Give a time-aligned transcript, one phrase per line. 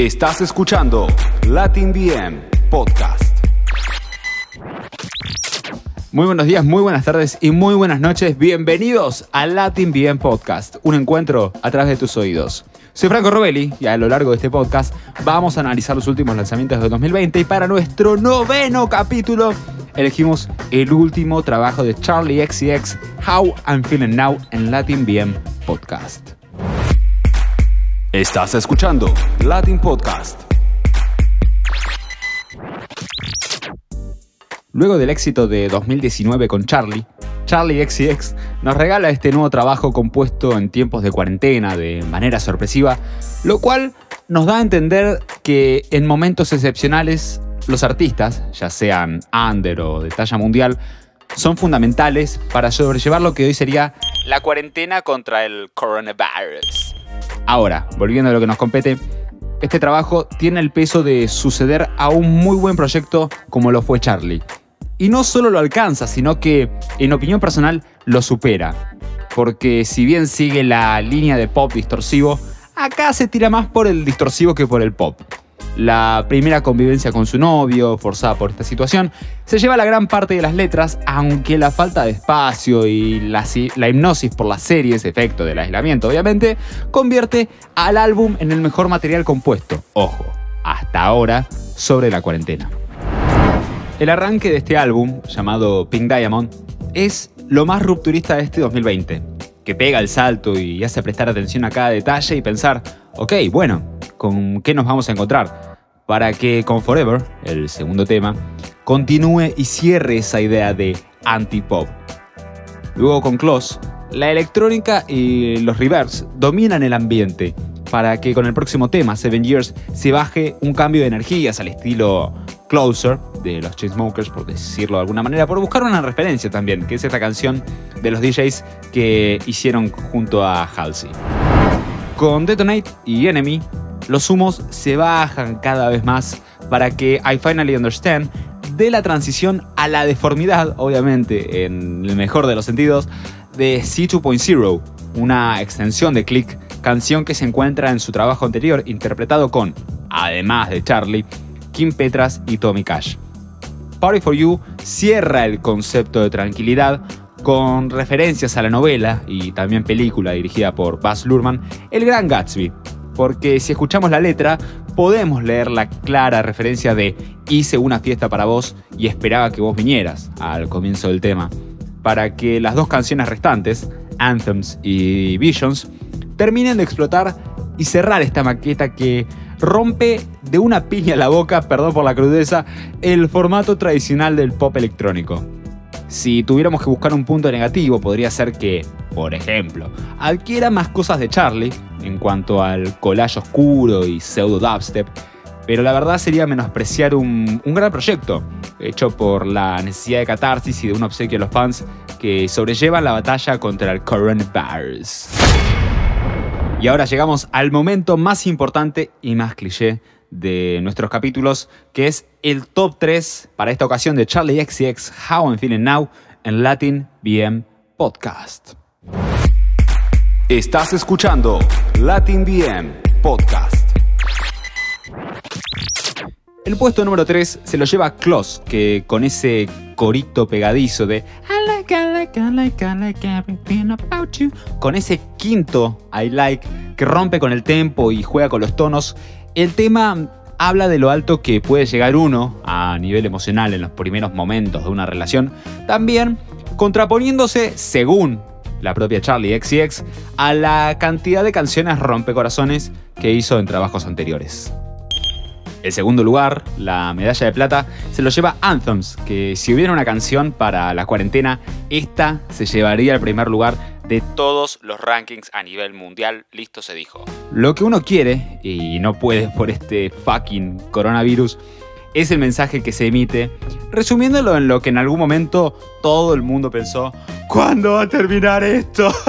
[0.00, 1.08] Estás escuchando
[1.46, 3.44] Latin BM Podcast.
[6.10, 8.38] Muy buenos días, muy buenas tardes y muy buenas noches.
[8.38, 12.64] Bienvenidos a Latin BM Podcast, un encuentro a través de tus oídos.
[12.94, 16.34] Soy Franco Robelli y a lo largo de este podcast vamos a analizar los últimos
[16.34, 19.52] lanzamientos de 2020 y para nuestro noveno capítulo
[19.96, 22.96] elegimos el último trabajo de Charlie XCX,
[23.28, 25.34] How I'm Feeling Now en Latin BM
[25.66, 26.39] Podcast.
[28.12, 29.06] Estás escuchando
[29.44, 30.40] Latin Podcast.
[34.72, 37.06] Luego del éxito de 2019 con Charlie,
[37.44, 42.98] Charlie XCX nos regala este nuevo trabajo compuesto en tiempos de cuarentena de manera sorpresiva,
[43.44, 43.94] lo cual
[44.26, 50.08] nos da a entender que en momentos excepcionales los artistas, ya sean under o de
[50.08, 50.78] talla mundial,
[51.36, 53.94] son fundamentales para sobrellevar lo que hoy sería
[54.26, 56.99] la cuarentena contra el coronavirus.
[57.46, 58.98] Ahora, volviendo a lo que nos compete,
[59.60, 64.00] este trabajo tiene el peso de suceder a un muy buen proyecto como lo fue
[64.00, 64.42] Charlie.
[64.96, 68.96] Y no solo lo alcanza, sino que, en opinión personal, lo supera.
[69.34, 72.38] Porque si bien sigue la línea de pop distorsivo,
[72.74, 75.20] acá se tira más por el distorsivo que por el pop.
[75.76, 79.12] La primera convivencia con su novio, forzada por esta situación,
[79.44, 83.44] se lleva la gran parte de las letras, aunque la falta de espacio y la,
[83.88, 86.56] hipnosis por las series, efecto del aislamiento obviamente,
[86.90, 90.26] convierte al álbum en el mejor material compuesto, ojo,
[90.64, 92.70] hasta ahora, sobre la cuarentena.
[93.98, 96.50] El arranque de este álbum, llamado Pink Diamond,
[96.94, 99.22] es lo más rupturista de este 2020,
[99.64, 102.82] que pega el salto y hace prestar atención a cada detalle y pensar,
[103.16, 103.89] ok, bueno,
[104.20, 105.78] ¿con qué nos vamos a encontrar?
[106.04, 108.34] Para que con Forever, el segundo tema,
[108.84, 111.88] continúe y cierre esa idea de anti-pop.
[112.96, 113.80] Luego con Close,
[114.12, 117.54] la electrónica y los reverbs dominan el ambiente
[117.90, 121.68] para que con el próximo tema, Seven Years, se baje un cambio de energías al
[121.68, 122.34] estilo
[122.68, 126.96] Closer de los Chainsmokers, por decirlo de alguna manera, por buscar una referencia también, que
[126.96, 127.64] es esta canción
[128.02, 131.10] de los DJs que hicieron junto a Halsey.
[132.18, 133.62] Con Detonate y Enemy,
[134.10, 138.28] los humos se bajan cada vez más para que I Finally Understand
[138.76, 143.08] de la transición a la deformidad, obviamente, en el mejor de los sentidos,
[143.56, 144.80] de C2.0,
[145.14, 149.74] una extensión de Click, canción que se encuentra en su trabajo anterior interpretado con,
[150.08, 151.24] además de Charlie,
[151.70, 153.14] Kim Petras y Tommy Cash.
[154.00, 157.00] Party for You cierra el concepto de tranquilidad
[157.44, 161.60] con referencias a la novela y también película dirigida por Baz Luhrmann,
[161.90, 162.72] El Gran Gatsby,
[163.14, 164.58] porque si escuchamos la letra
[164.94, 167.14] podemos leer la clara referencia de
[167.48, 171.50] hice una fiesta para vos y esperaba que vos vinieras al comienzo del tema,
[172.02, 173.88] para que las dos canciones restantes,
[174.18, 175.88] Anthems y Visions,
[176.36, 177.36] terminen de explotar
[177.78, 179.26] y cerrar esta maqueta que
[179.58, 180.20] rompe
[180.50, 182.64] de una piña la boca, perdón por la crudeza,
[183.02, 185.44] el formato tradicional del pop electrónico.
[186.08, 188.84] Si tuviéramos que buscar un punto negativo, podría ser que,
[189.14, 191.72] por ejemplo, adquiera más cosas de Charlie
[192.02, 195.06] en cuanto al collage oscuro y pseudo dubstep,
[195.66, 198.42] pero la verdad sería menospreciar un, gran proyecto,
[198.78, 201.84] hecho por la necesidad de catarsis y de un obsequio a los fans
[202.18, 205.28] que sobrellevan la batalla contra el coronavirus.
[206.80, 210.00] Y ahora llegamos al momento más importante y más cliché
[210.30, 215.50] de nuestros capítulos, que es el top 3 para esta ocasión de Charlie XCX How
[215.50, 216.08] I'm Feeling Now
[216.42, 217.64] en Latin BM
[217.96, 218.79] Podcast.
[220.50, 221.60] Estás escuchando
[222.00, 222.90] Latin BM
[223.22, 223.96] Podcast.
[226.64, 231.22] El puesto número 3 se lo lleva Kloss, que con ese corito pegadizo de
[234.80, 239.16] con ese quinto I like que rompe con el tempo y juega con los tonos,
[239.54, 243.92] el tema habla de lo alto que puede llegar uno a nivel emocional en los
[243.92, 245.52] primeros momentos de una relación,
[245.86, 246.38] también
[246.76, 248.49] contraponiéndose, según
[248.82, 250.04] la propia Charlie XCX,
[250.36, 254.72] a la cantidad de canciones rompecorazones que hizo en trabajos anteriores.
[255.82, 260.04] El segundo lugar, la medalla de plata, se lo lleva Anthems, que si hubiera una
[260.04, 265.62] canción para la cuarentena, esta se llevaría al primer lugar de todos los rankings a
[265.62, 267.24] nivel mundial, listo se dijo.
[267.52, 271.58] Lo que uno quiere, y no puede por este fucking coronavirus,
[272.12, 273.50] es el mensaje que se emite,
[273.90, 277.12] resumiéndolo en lo que en algún momento todo el mundo pensó,
[277.48, 279.10] ¿cuándo va a terminar esto?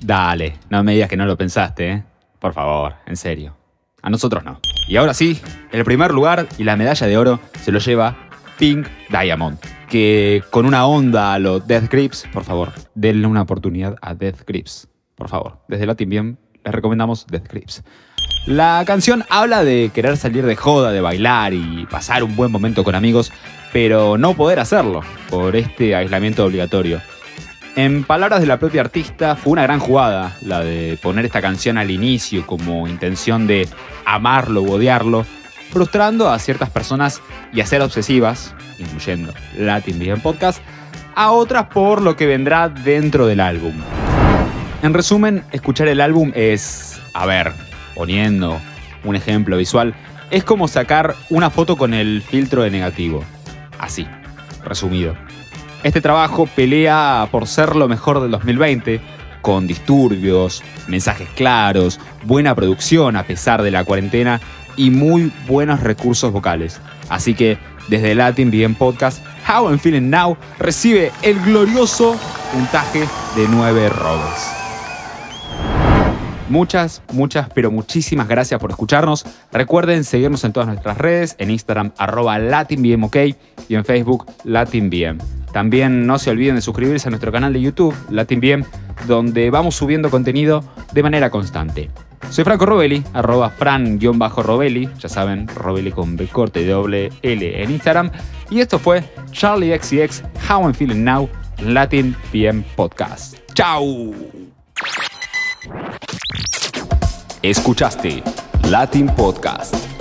[0.00, 2.02] Dale, no me digas que no lo pensaste, ¿eh?
[2.38, 3.56] Por favor, en serio.
[4.02, 4.60] A nosotros no.
[4.86, 5.40] Y ahora sí,
[5.72, 8.16] el primer lugar y la medalla de oro se lo lleva
[8.58, 9.58] Pink Diamond.
[9.88, 14.42] Que con una onda a los Death Grips, por favor, denle una oportunidad a Death
[14.46, 14.88] Grips.
[15.14, 17.84] Por favor, desde Latin Bien les recomendamos The Scripts.
[18.46, 22.84] La canción habla de querer salir de joda, de bailar y pasar un buen momento
[22.84, 23.32] con amigos,
[23.72, 25.00] pero no poder hacerlo
[25.30, 27.00] por este aislamiento obligatorio.
[27.74, 31.78] En palabras de la propia artista, fue una gran jugada la de poner esta canción
[31.78, 33.66] al inicio como intención de
[34.04, 35.24] amarlo o odiarlo,
[35.70, 40.60] frustrando a ciertas personas y a ser obsesivas, incluyendo Latin Bien Podcast,
[41.14, 43.72] a otras por lo que vendrá dentro del álbum.
[44.82, 47.54] En resumen, escuchar el álbum es, a ver,
[47.94, 48.60] poniendo
[49.04, 49.94] un ejemplo visual,
[50.30, 53.22] es como sacar una foto con el filtro de negativo.
[53.78, 54.06] Así,
[54.64, 55.14] resumido.
[55.82, 59.00] Este trabajo pelea por ser lo mejor del 2020,
[59.42, 64.40] con disturbios, mensajes claros, buena producción a pesar de la cuarentena
[64.76, 66.80] y muy buenos recursos vocales.
[67.10, 67.58] Así que
[67.88, 72.18] desde Latin Bien Podcast, How I'm Feeling Now recibe el glorioso
[72.52, 73.00] puntaje
[73.36, 74.63] de 9 robos.
[76.54, 79.26] Muchas, muchas, pero muchísimas gracias por escucharnos.
[79.50, 83.16] Recuerden seguirnos en todas nuestras redes, en Instagram arroba LatinBMOK
[83.68, 85.18] y en Facebook LatinBM.
[85.52, 88.64] También no se olviden de suscribirse a nuestro canal de YouTube, LatinBM,
[89.08, 90.62] donde vamos subiendo contenido
[90.92, 91.90] de manera constante.
[92.30, 98.12] Soy Franco Robelli, arroba fran-robelli, ya saben, Robelli con B corte doble L en Instagram.
[98.48, 99.02] Y esto fue
[99.32, 101.28] Charlie XCX, How I'm Feeling Now,
[101.58, 103.38] Latin PM Podcast.
[103.54, 104.14] ¡Chao!
[107.44, 108.22] Escuchaste
[108.70, 109.93] Latin Podcast.